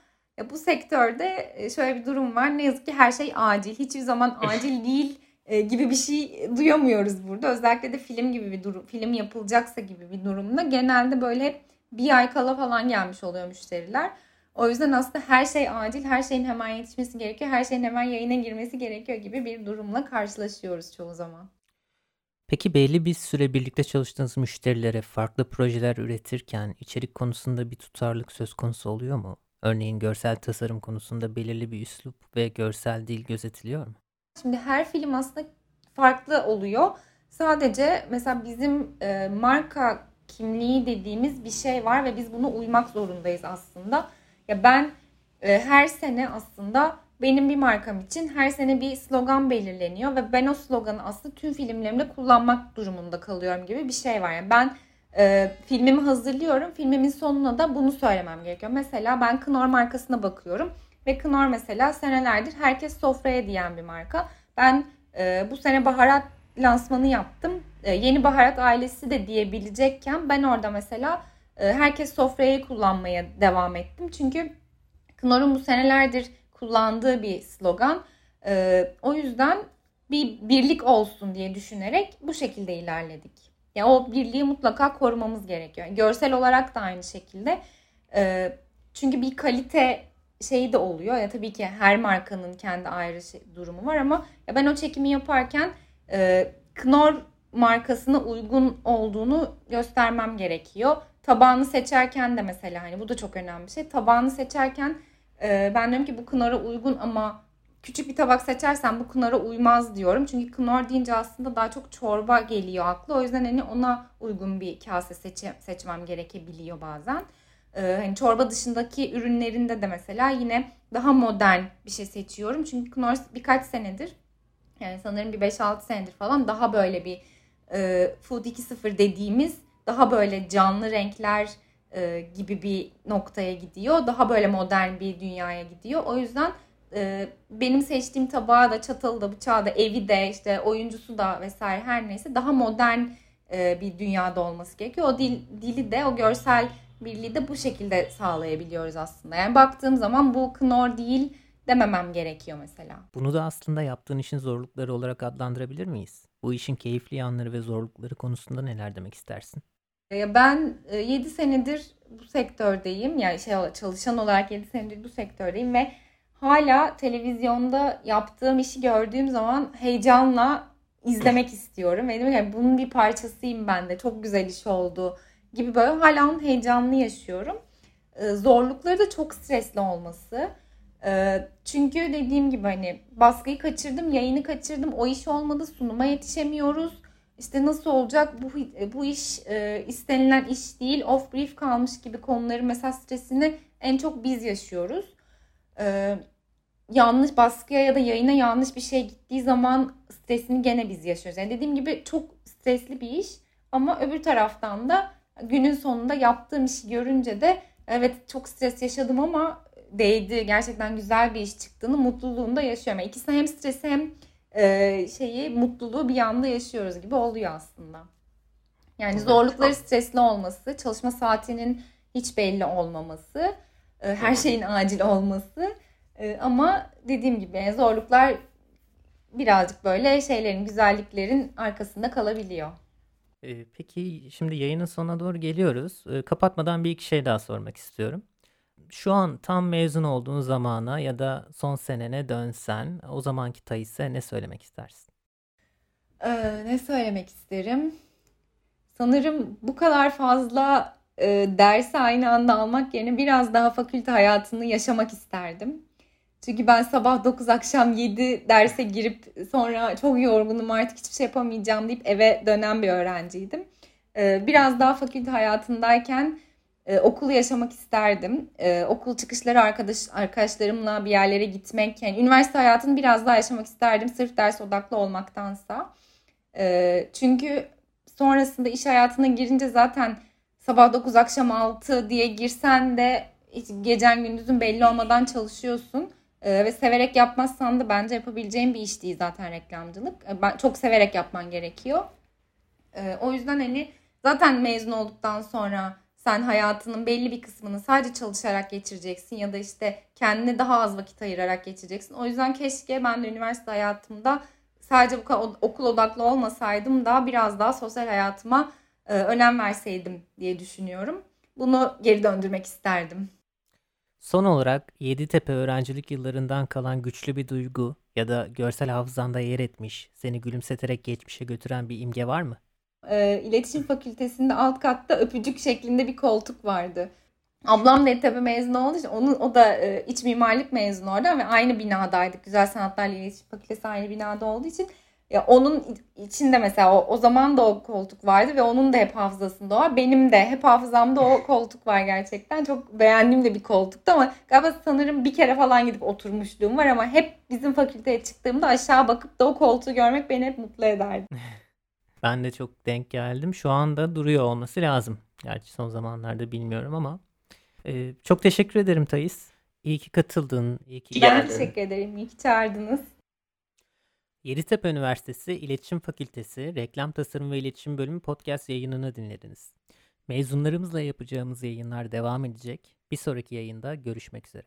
bu 0.50 0.58
sektörde 0.58 1.56
şöyle 1.76 2.00
bir 2.00 2.06
durum 2.06 2.36
var. 2.36 2.58
Ne 2.58 2.64
yazık 2.64 2.86
ki 2.86 2.94
her 2.94 3.12
şey 3.12 3.32
acil. 3.36 3.76
Hiçbir 3.80 4.00
zaman 4.00 4.38
acil 4.42 4.84
değil 4.86 5.20
gibi 5.50 5.90
bir 5.90 5.96
şey 5.96 6.50
duyamıyoruz 6.58 7.28
burada. 7.28 7.48
Özellikle 7.48 7.94
de 7.94 7.98
film 7.98 8.32
gibi 8.32 8.52
bir 8.52 8.64
durum, 8.64 8.86
film 8.86 9.14
yapılacaksa 9.14 9.82
gibi 9.82 10.12
bir 10.12 10.24
durumda 10.24 10.62
genelde 10.62 11.22
böyle 11.22 11.44
hep 11.44 11.69
bir 11.91 12.17
ay 12.17 12.31
kala 12.31 12.55
falan 12.55 12.89
gelmiş 12.89 13.24
oluyor 13.24 13.48
müşteriler. 13.48 14.12
O 14.55 14.69
yüzden 14.69 14.91
aslında 14.91 15.25
her 15.27 15.46
şey 15.46 15.69
acil, 15.69 16.03
her 16.03 16.24
şeyin 16.24 16.46
hemen 16.46 16.67
yetişmesi 16.67 17.17
gerekiyor, 17.17 17.51
her 17.51 17.63
şeyin 17.63 17.84
hemen 17.84 18.03
yayına 18.03 18.36
girmesi 18.36 18.77
gerekiyor 18.77 19.17
gibi 19.17 19.46
bir 19.46 19.65
durumla 19.65 20.05
karşılaşıyoruz 20.05 20.96
çoğu 20.96 21.13
zaman. 21.13 21.50
Peki 22.48 22.74
belli 22.74 23.05
bir 23.05 23.13
süre 23.13 23.53
birlikte 23.53 23.84
çalıştığınız 23.84 24.38
müşterilere 24.38 25.01
farklı 25.01 25.50
projeler 25.50 25.98
üretirken 25.98 26.75
içerik 26.79 27.15
konusunda 27.15 27.72
bir 27.72 27.75
tutarlılık 27.75 28.31
söz 28.31 28.53
konusu 28.53 28.89
oluyor 28.89 29.17
mu? 29.17 29.38
Örneğin 29.62 30.00
görsel 30.00 30.36
tasarım 30.36 30.79
konusunda 30.79 31.36
belirli 31.36 31.72
bir 31.72 31.81
üslup 31.81 32.36
ve 32.36 32.48
görsel 32.48 33.08
dil 33.08 33.24
gözetiliyor 33.24 33.88
mu? 33.88 33.93
Şimdi 34.41 34.58
her 34.58 34.91
film 34.91 35.13
aslında 35.13 35.48
farklı 35.93 36.43
oluyor. 36.43 36.91
Sadece 37.29 38.05
mesela 38.10 38.43
bizim 38.46 38.98
e, 39.01 39.27
marka 39.27 40.09
kimliği 40.38 40.86
dediğimiz 40.86 41.46
bir 41.46 41.52
şey 41.52 41.86
var 41.86 42.06
ve 42.06 42.18
biz 42.18 42.34
buna 42.34 42.48
uymak 42.48 42.90
zorundayız 42.90 43.42
aslında. 43.44 44.08
Ya 44.48 44.64
ben 44.64 44.92
e, 45.42 45.60
her 45.60 45.88
sene 45.88 46.30
aslında 46.30 46.96
benim 47.22 47.50
bir 47.50 47.56
markam 47.56 48.00
için 48.00 48.28
her 48.28 48.50
sene 48.50 48.82
bir 48.82 48.96
slogan 48.96 49.50
belirleniyor 49.50 50.16
ve 50.16 50.32
ben 50.34 50.46
o 50.46 50.54
sloganı 50.54 51.04
aslında 51.04 51.36
tüm 51.36 51.54
filmlerimde 51.54 52.10
kullanmak 52.10 52.76
durumunda 52.76 53.20
kalıyorum 53.20 53.66
gibi 53.66 53.88
bir 53.88 53.94
şey 53.94 54.22
var. 54.22 54.32
Yani 54.32 54.50
ben 54.50 54.78
e, 55.18 55.52
filmimi 55.66 56.02
hazırlıyorum. 56.02 56.72
Filmimin 56.72 57.10
sonuna 57.10 57.58
da 57.58 57.76
bunu 57.76 57.92
söylemem 57.92 58.44
gerekiyor. 58.44 58.72
Mesela 58.72 59.22
ben 59.22 59.40
Knorr 59.40 59.66
markasına 59.66 60.24
bakıyorum 60.24 60.74
ve 61.08 61.18
Knorr 61.18 61.48
mesela 61.48 61.94
senelerdir 61.94 62.54
herkes 62.60 63.00
sofraya 63.00 63.48
diyen 63.48 63.78
bir 63.78 63.82
marka. 63.82 64.30
Ben 64.58 64.86
e, 65.18 65.48
bu 65.52 65.58
sene 65.58 65.86
baharat 65.86 66.24
lansmanı 66.60 67.08
yaptım. 67.08 67.63
E, 67.84 67.96
yeni 67.96 68.24
baharat 68.24 68.60
ailesi 68.60 69.10
de 69.10 69.28
diyebilecekken 69.28 70.30
ben 70.30 70.44
orada 70.44 70.72
mesela 70.72 71.22
e, 71.58 71.74
herkes 71.74 72.13
sofrayı 72.13 72.68
kullanmaya 72.68 73.25
devam 73.42 73.75
ettim. 73.75 74.10
Çünkü 74.12 74.54
Knorr'un 75.18 75.56
bu 75.56 75.60
senelerdir 75.60 76.32
kullandığı 76.51 77.24
bir 77.24 77.42
slogan. 77.42 78.04
E, 78.46 78.84
o 79.01 79.13
yüzden 79.13 79.58
bir 80.12 80.50
birlik 80.50 80.84
olsun 80.84 81.36
diye 81.36 81.56
düşünerek 81.56 82.18
bu 82.22 82.34
şekilde 82.34 82.75
ilerledik. 82.75 83.50
Yani 83.75 83.89
o 83.92 84.12
birliği 84.12 84.44
mutlaka 84.44 84.94
korumamız 84.94 85.48
gerekiyor. 85.48 85.88
görsel 85.88 86.34
olarak 86.34 86.75
da 86.75 86.82
aynı 86.82 87.04
şekilde. 87.04 87.62
E, 88.16 88.51
çünkü 88.94 89.22
bir 89.22 89.36
kalite 89.36 90.04
şeyi 90.42 90.74
de 90.74 90.78
oluyor. 90.78 91.18
Ya 91.18 91.30
tabii 91.30 91.54
ki 91.54 91.66
her 91.66 91.98
markanın 91.98 92.54
kendi 92.54 92.89
ayrı 92.89 93.22
şey, 93.22 93.42
durumu 93.56 93.86
var 93.86 93.96
ama 93.96 94.25
ya 94.48 94.56
ben 94.56 94.66
o 94.66 94.75
çekimi 94.75 95.10
yaparken 95.10 95.70
e, 96.12 96.51
Knorr 96.75 97.16
markasına 97.51 98.20
uygun 98.20 98.82
olduğunu 98.84 99.56
göstermem 99.70 100.38
gerekiyor. 100.38 100.98
Tabağını 101.24 101.66
seçerken 101.66 102.38
de 102.38 102.42
mesela 102.42 102.84
hani 102.84 103.00
bu 103.00 103.10
da 103.10 103.18
çok 103.18 103.36
önemli 103.36 103.66
bir 103.66 103.72
şey. 103.72 103.89
Tabağını 103.89 104.32
seçerken 104.32 104.98
e, 105.42 105.72
ben 105.75 105.89
diyorum 105.89 106.06
ki 106.06 106.18
bu 106.18 106.25
Knorr'a 106.25 106.58
uygun 106.60 106.98
ama 107.01 107.44
küçük 107.84 108.10
bir 108.10 108.16
tabak 108.16 108.42
seçersen 108.42 109.00
bu 109.00 109.08
Knorr'a 109.08 109.38
uymaz 109.38 109.96
diyorum. 109.96 110.25
Çünkü 110.25 110.51
Knorr 110.51 110.89
deyince 110.89 111.16
aslında 111.16 111.56
daha 111.56 111.72
çok 111.72 111.92
çorba 111.92 112.39
geliyor 112.39 112.86
aklı. 112.86 113.16
O 113.16 113.22
yüzden 113.22 113.46
hani 113.46 113.63
ona 113.63 114.06
uygun 114.20 114.62
bir 114.62 114.80
kase 114.80 115.13
seçe, 115.13 115.54
seçmem 115.60 116.06
gerekebiliyor 116.06 116.82
bazen. 116.82 117.24
Ee, 117.75 117.98
hani 118.01 118.16
çorba 118.16 118.51
dışındaki 118.51 119.13
ürünlerinde 119.13 119.82
de 119.82 119.88
mesela 119.88 120.30
yine 120.30 120.72
daha 120.94 121.13
modern 121.13 121.63
bir 121.86 121.92
şey 121.92 122.06
seçiyorum. 122.06 122.63
Çünkü 122.63 122.92
Knorr 122.92 123.18
birkaç 123.36 123.66
senedir 123.66 124.16
yani 124.80 125.00
sanırım 125.04 125.34
bir 125.34 125.40
5-6 125.40 125.82
senedir 125.82 126.12
falan 126.12 126.48
daha 126.48 126.74
böyle 126.74 127.06
bir 127.06 127.22
e, 127.74 128.12
Food 128.22 128.46
2.0 128.46 128.98
dediğimiz 128.98 129.58
daha 129.88 130.12
böyle 130.12 130.50
canlı 130.50 130.92
renkler 130.92 131.50
e, 131.92 132.22
gibi 132.36 132.62
bir 132.62 132.92
noktaya 133.06 133.54
gidiyor. 133.54 134.08
Daha 134.08 134.30
böyle 134.30 134.48
modern 134.48 135.00
bir 135.00 135.20
dünyaya 135.20 135.64
gidiyor. 135.64 136.04
O 136.06 136.18
yüzden 136.18 136.52
e, 136.96 137.28
benim 137.50 137.82
seçtiğim 137.82 138.28
tabağı 138.28 138.72
da 138.72 138.82
çatalı 138.82 139.22
da 139.22 139.32
bıçağı 139.32 139.65
da 139.65 139.70
evi 139.70 140.08
de 140.08 140.30
işte 140.30 140.60
oyuncusu 140.60 141.18
da 141.18 141.42
vesaire 141.42 141.84
her 141.84 142.08
neyse 142.08 142.36
daha 142.36 142.52
modern 142.52 143.00
e, 143.52 143.82
bir 143.82 144.00
dünyada 144.00 144.42
olması 144.42 144.78
gerekiyor. 144.78 145.08
O 145.08 145.18
dil, 145.18 145.39
dili 145.62 145.92
de 145.92 146.06
o 146.06 146.15
görsel 146.15 146.70
birliği 147.02 147.36
de 147.36 147.48
bu 147.48 147.56
şekilde 147.56 148.10
sağlayabiliyoruz 148.10 148.96
aslında. 148.96 149.36
Yani 149.36 149.56
baktığım 149.56 149.98
zaman 149.98 150.34
bu 150.34 150.54
Knorr 150.54 150.98
değil 150.98 151.34
dememem 151.69 152.13
gerekiyor 152.13 152.58
mesela. 152.58 152.99
Bunu 153.13 153.34
da 153.34 153.43
aslında 153.43 153.82
yaptığın 153.82 154.17
işin 154.17 154.38
zorlukları 154.38 154.93
olarak 154.93 155.23
adlandırabilir 155.23 155.86
miyiz? 155.86 156.25
Bu 156.43 156.53
işin 156.53 156.75
keyifli 156.75 157.17
yanları 157.17 157.53
ve 157.53 157.62
zorlukları 157.62 158.15
konusunda 158.15 158.62
neler 158.62 158.95
demek 158.95 159.13
istersin? 159.13 159.63
Ben 160.12 160.77
7 160.93 161.27
e, 161.27 161.29
senedir 161.29 161.91
bu 162.10 162.23
sektördeyim. 162.23 163.17
Yani 163.17 163.39
şey 163.39 163.53
çalışan 163.73 164.17
olarak 164.17 164.51
7 164.51 164.67
senedir 164.67 165.03
bu 165.03 165.10
sektördeyim 165.10 165.73
ve 165.73 165.91
hala 166.34 166.97
televizyonda 166.97 168.01
yaptığım 168.05 168.60
işi 168.60 168.82
gördüğüm 168.82 169.29
zaman 169.29 169.73
heyecanla 169.79 170.67
izlemek 171.03 171.47
istiyorum. 171.47 172.08
Ve 172.08 172.13
yani 172.13 172.53
bunun 172.53 172.77
bir 172.77 172.89
parçasıyım 172.89 173.67
ben 173.67 173.89
de. 173.89 173.97
Çok 173.97 174.23
güzel 174.23 174.45
iş 174.45 174.67
oldu 174.67 175.17
gibi 175.53 175.75
böyle 175.75 175.91
hala 175.91 176.29
onun 176.29 176.41
heyecanını 176.41 176.95
yaşıyorum. 176.95 177.58
E, 178.15 178.29
zorlukları 178.29 178.99
da 178.99 179.10
çok 179.10 179.34
stresli 179.34 179.79
olması. 179.79 180.49
E, 181.06 181.42
çünkü 181.66 182.00
dediğim 182.00 182.52
gibi 182.52 182.64
hani 182.64 183.00
baskıyı 183.12 183.58
kaçırdım, 183.58 184.14
yayını 184.14 184.44
kaçırdım, 184.44 184.94
o 184.94 185.08
iş 185.08 185.28
olmadı, 185.28 185.66
sunuma 185.66 186.06
yetişemiyoruz. 186.06 187.02
İşte 187.40 187.66
nasıl 187.66 187.90
olacak 187.90 188.34
bu 188.42 188.52
bu 188.94 189.06
iş 189.06 189.40
e, 189.48 189.86
istenilen 189.88 190.46
iş 190.46 190.80
değil, 190.80 191.04
off 191.04 191.34
brief 191.34 191.56
kalmış 191.56 192.02
gibi 192.02 192.22
konuları 192.22 192.64
mesela 192.64 192.94
stresini 192.94 193.56
en 193.82 193.98
çok 193.98 194.24
biz 194.24 194.44
yaşıyoruz. 194.44 195.06
E, 195.80 196.16
yanlış 196.92 197.38
baskıya 197.38 197.80
ya 197.80 197.96
da 197.96 198.00
yayına 198.00 198.32
yanlış 198.32 198.76
bir 198.76 198.82
şey 198.82 199.08
gittiği 199.08 199.42
zaman 199.42 199.94
stresini 200.12 200.62
gene 200.62 200.90
biz 200.90 201.06
yaşıyoruz. 201.06 201.38
Yani 201.38 201.50
dediğim 201.50 201.76
gibi 201.76 202.04
çok 202.06 202.24
stresli 202.46 203.02
bir 203.02 203.10
iş 203.10 203.28
ama 203.72 204.00
öbür 204.00 204.24
taraftan 204.24 204.90
da 204.90 205.12
günün 205.44 205.74
sonunda 205.74 206.14
yaptığım 206.14 206.66
işi 206.66 206.90
görünce 206.90 207.42
de 207.42 207.62
evet 207.88 208.30
çok 208.30 208.50
stres 208.50 208.82
yaşadım 208.82 209.20
ama 209.20 209.66
değdi. 209.91 210.45
Gerçekten 210.45 210.95
güzel 210.95 211.34
bir 211.34 211.41
iş 211.41 211.60
çıktığını 211.60 211.97
mutluluğunu 211.97 212.56
da 212.56 212.62
yaşıyorum. 212.62 212.99
Yani 212.99 213.10
ikisi 213.10 213.32
hem 213.32 213.47
stresi 213.47 213.89
hem 213.89 214.12
e, 214.52 215.08
şeyi 215.17 215.49
mutluluğu 215.49 216.10
bir 216.10 216.17
anda 216.17 216.47
yaşıyoruz 216.47 217.02
gibi 217.02 217.15
oluyor 217.15 217.52
aslında. 217.52 218.04
Yani 218.99 219.19
zorlukları 219.19 219.75
stresli 219.75 220.19
olması, 220.19 220.78
çalışma 220.78 221.12
saatinin 221.12 221.82
hiç 222.15 222.38
belli 222.38 222.65
olmaması, 222.65 223.56
e, 224.02 224.15
her 224.15 224.36
şeyin 224.36 224.62
acil 224.62 225.02
olması 225.02 225.75
e, 226.19 226.38
ama 226.41 226.89
dediğim 227.08 227.39
gibi 227.39 227.73
zorluklar 227.78 228.36
birazcık 229.34 229.84
böyle 229.84 230.21
şeylerin, 230.21 230.65
güzelliklerin 230.65 231.54
arkasında 231.58 232.12
kalabiliyor. 232.12 232.71
Peki 233.73 234.30
şimdi 234.32 234.56
yayının 234.56 234.86
sonuna 234.86 235.19
doğru 235.19 235.38
geliyoruz. 235.38 236.04
Kapatmadan 236.25 236.84
bir 236.84 236.91
iki 236.91 237.06
şey 237.06 237.25
daha 237.25 237.39
sormak 237.39 237.78
istiyorum. 237.78 238.23
Şu 238.89 239.13
an 239.13 239.38
tam 239.38 239.68
mezun 239.68 240.04
olduğun 240.04 240.42
zamana 240.42 241.00
ya 241.00 241.20
da 241.20 241.48
son 241.56 241.76
senene 241.76 242.30
dönsen 242.30 243.02
o 243.10 243.22
zamanki 243.22 243.65
Tayis'e 243.65 244.13
ne 244.13 244.22
söylemek 244.22 244.63
istersin? 244.63 245.13
Ee, 246.22 246.63
ne 246.65 246.80
söylemek 246.80 247.30
isterim? 247.30 247.96
Sanırım 248.98 249.58
bu 249.62 249.76
kadar 249.76 250.10
fazla 250.10 250.98
e, 251.18 251.28
dersi 251.58 251.98
aynı 251.98 252.32
anda 252.32 252.60
almak 252.60 252.94
yerine 252.94 253.18
biraz 253.18 253.54
daha 253.54 253.70
fakülte 253.70 254.12
hayatını 254.12 254.65
yaşamak 254.65 255.13
isterdim. 255.13 255.82
Çünkü 256.46 256.68
ben 256.68 256.84
sabah 256.84 257.24
9 257.24 257.50
akşam 257.50 257.94
7 257.94 258.50
derse 258.50 258.84
girip 258.84 259.34
sonra 259.52 259.96
çok 259.96 260.22
yorgunum 260.22 260.72
artık 260.72 260.98
hiçbir 260.98 261.15
şey 261.15 261.26
yapamayacağım 261.26 261.88
deyip 261.88 262.02
eve 262.08 262.44
dönen 262.46 262.82
bir 262.82 262.89
öğrenciydim. 262.89 263.63
Ee, 264.18 264.44
biraz 264.48 264.80
daha 264.80 264.94
fakülte 264.94 265.32
hayatındayken 265.32 266.39
e, 266.89 266.99
okulu 266.99 267.32
yaşamak 267.32 267.71
isterdim. 267.71 268.49
E, 268.60 268.86
okul 268.86 269.17
çıkışları 269.17 269.62
arkadaş 269.62 269.97
arkadaşlarımla 270.13 271.06
bir 271.06 271.10
yerlere 271.10 271.45
gitmek, 271.45 272.02
yani 272.04 272.19
üniversite 272.19 272.58
hayatını 272.58 272.97
biraz 272.97 273.25
daha 273.25 273.36
yaşamak 273.36 273.65
isterdim 273.65 274.10
sırf 274.10 274.38
ders 274.38 274.62
odaklı 274.62 274.97
olmaktansa. 274.97 275.89
E, 276.58 277.10
çünkü 277.13 277.67
sonrasında 278.17 278.69
iş 278.69 278.86
hayatına 278.86 279.28
girince 279.28 279.67
zaten 279.67 280.17
sabah 280.60 280.93
9 280.93 281.15
akşam 281.15 281.52
6 281.52 282.10
diye 282.10 282.28
girsen 282.28 282.97
de 282.97 283.25
hiç 283.52 283.67
gecen 283.82 284.23
gündüzün 284.23 284.62
belli 284.62 284.86
olmadan 284.86 285.25
çalışıyorsun. 285.25 286.12
Ee, 286.41 286.65
ve 286.65 286.71
severek 286.71 287.15
yapmazsan 287.15 287.80
da 287.80 287.89
bence 287.89 288.15
yapabileceğin 288.15 288.73
bir 288.73 288.80
iş 288.80 289.04
değil 289.04 289.17
zaten 289.19 289.52
reklamcılık. 289.52 290.41
Ben 290.41 290.58
çok 290.58 290.78
severek 290.78 291.15
yapman 291.15 291.52
gerekiyor. 291.52 292.04
Ee, 292.95 293.17
o 293.21 293.32
yüzden 293.32 293.60
hani 293.60 293.91
zaten 294.23 294.62
mezun 294.62 294.91
olduktan 294.91 295.41
sonra 295.41 295.97
sen 296.19 296.41
hayatının 296.41 297.05
belli 297.05 297.32
bir 297.32 297.41
kısmını 297.41 297.79
sadece 297.79 298.13
çalışarak 298.13 298.69
geçireceksin 298.69 299.36
ya 299.36 299.53
da 299.53 299.58
işte 299.58 300.03
kendine 300.15 300.60
daha 300.60 300.79
az 300.82 300.97
vakit 300.97 301.21
ayırarak 301.21 301.65
geçireceksin. 301.65 302.15
O 302.15 302.25
yüzden 302.25 302.53
keşke 302.53 303.03
ben 303.03 303.23
de 303.23 303.29
üniversite 303.29 303.71
hayatımda 303.71 304.43
sadece 304.79 305.17
bu 305.17 305.23
kadar 305.23 305.49
okul 305.62 305.86
odaklı 305.86 306.23
olmasaydım 306.23 307.05
da 307.05 307.25
biraz 307.25 307.60
daha 307.60 307.73
sosyal 307.73 308.08
hayatıma 308.08 308.71
e, 309.05 309.13
önem 309.13 309.60
verseydim 309.60 310.23
diye 310.39 310.60
düşünüyorum. 310.60 311.21
Bunu 311.58 311.97
geri 312.01 312.23
döndürmek 312.23 312.65
isterdim. 312.65 313.29
Son 314.19 314.45
olarak 314.45 314.93
Yeditepe 314.99 315.53
öğrencilik 315.53 316.12
yıllarından 316.12 316.65
kalan 316.65 317.01
güçlü 317.01 317.36
bir 317.36 317.47
duygu 317.47 317.95
ya 318.15 318.27
da 318.27 318.47
görsel 318.47 318.89
hafızanda 318.89 319.39
yer 319.39 319.60
etmiş, 319.60 320.12
seni 320.13 320.41
gülümseterek 320.41 321.03
geçmişe 321.03 321.45
götüren 321.45 321.89
bir 321.89 321.99
imge 321.99 322.27
var 322.27 322.41
mı? 322.41 322.58
E, 323.10 323.41
İletişim 323.43 323.84
Fakültesinde 323.84 324.54
alt 324.54 324.80
katta 324.80 325.15
öpücük 325.15 325.60
şeklinde 325.60 326.08
bir 326.08 326.15
koltuk 326.15 326.65
vardı. 326.65 327.10
Ablam 327.65 328.06
da 328.06 328.10
Yeditepe 328.10 328.39
mezunu 328.39 328.88
olduğu 328.88 328.98
için 328.98 329.10
onun, 329.10 329.34
o 329.39 329.56
da 329.56 329.74
e, 329.76 330.06
iç 330.08 330.24
mimarlık 330.24 330.74
mezunu 330.74 331.12
orada 331.12 331.38
ve 331.38 331.45
aynı 331.45 331.80
binadaydık. 331.80 332.43
Güzel 332.43 332.67
Sanatlar 332.67 333.08
İletişim 333.08 333.48
Fakültesi 333.48 333.88
aynı 333.88 334.10
binada 334.10 334.45
olduğu 334.45 334.67
için 334.67 334.88
ya 335.30 335.45
onun 335.48 335.98
içinde 336.15 336.58
mesela 336.58 336.95
o, 336.95 337.06
o 337.08 337.17
zaman 337.17 337.58
da 337.58 337.65
o 337.67 337.84
koltuk 337.84 338.26
vardı 338.26 338.56
ve 338.56 338.62
onun 338.62 338.93
da 338.93 338.98
hep 338.98 339.15
hafızasında 339.15 339.76
var. 339.76 339.95
Benim 339.95 340.32
de 340.32 340.45
hep 340.45 340.63
hafızamda 340.63 341.22
o 341.22 341.43
koltuk 341.43 341.88
var 341.88 342.02
gerçekten. 342.02 342.63
Çok 342.63 343.00
beğendiğim 343.00 343.43
de 343.43 343.56
bir 343.56 343.63
koltuktu 343.63 344.12
ama 344.12 344.34
galiba 344.48 344.74
sanırım 344.86 345.26
bir 345.26 345.34
kere 345.34 345.56
falan 345.56 345.86
gidip 345.86 346.04
oturmuşluğum 346.04 346.78
var 346.78 346.86
ama 346.86 347.06
hep 347.08 347.50
bizim 347.50 347.74
fakülteye 347.74 348.24
çıktığımda 348.24 348.67
aşağı 348.67 349.08
bakıp 349.08 349.39
da 349.39 349.48
o 349.48 349.58
koltuğu 349.58 349.93
görmek 349.93 350.30
beni 350.30 350.45
hep 350.45 350.58
mutlu 350.58 350.86
ederdi. 350.86 351.28
Ben 352.23 352.43
de 352.43 352.51
çok 352.51 352.86
denk 352.86 353.10
geldim. 353.10 353.55
Şu 353.55 353.69
anda 353.69 354.15
duruyor 354.15 354.43
olması 354.43 354.82
lazım. 354.82 355.19
Gerçi 355.43 355.71
son 355.71 355.89
zamanlarda 355.89 356.51
bilmiyorum 356.51 356.95
ama. 356.95 357.19
Ee, 357.86 358.15
çok 358.23 358.41
teşekkür 358.43 358.79
ederim 358.79 359.05
Thais. 359.05 359.51
İyi 359.84 359.99
ki 359.99 360.10
katıldın. 360.10 360.79
İyi 360.88 361.01
ki 361.01 361.21
Ben 361.21 361.29
geldin. 361.29 361.47
teşekkür 361.47 361.82
ederim. 361.82 362.17
İyi 362.17 362.27
ki 362.27 362.38
çağırdınız. 362.38 363.01
Yeditepe 364.43 364.89
Üniversitesi 364.89 365.53
İletişim 365.53 365.99
Fakültesi 365.99 366.75
Reklam 366.75 367.12
Tasarım 367.12 367.51
ve 367.51 367.58
İletişim 367.60 367.97
Bölümü 367.97 368.19
podcast 368.19 368.69
yayınını 368.69 369.15
dinlediniz. 369.15 369.73
Mezunlarımızla 370.27 371.01
yapacağımız 371.01 371.63
yayınlar 371.63 372.12
devam 372.12 372.45
edecek. 372.45 372.95
Bir 373.12 373.17
sonraki 373.17 373.55
yayında 373.55 373.95
görüşmek 373.95 374.47
üzere. 374.47 374.65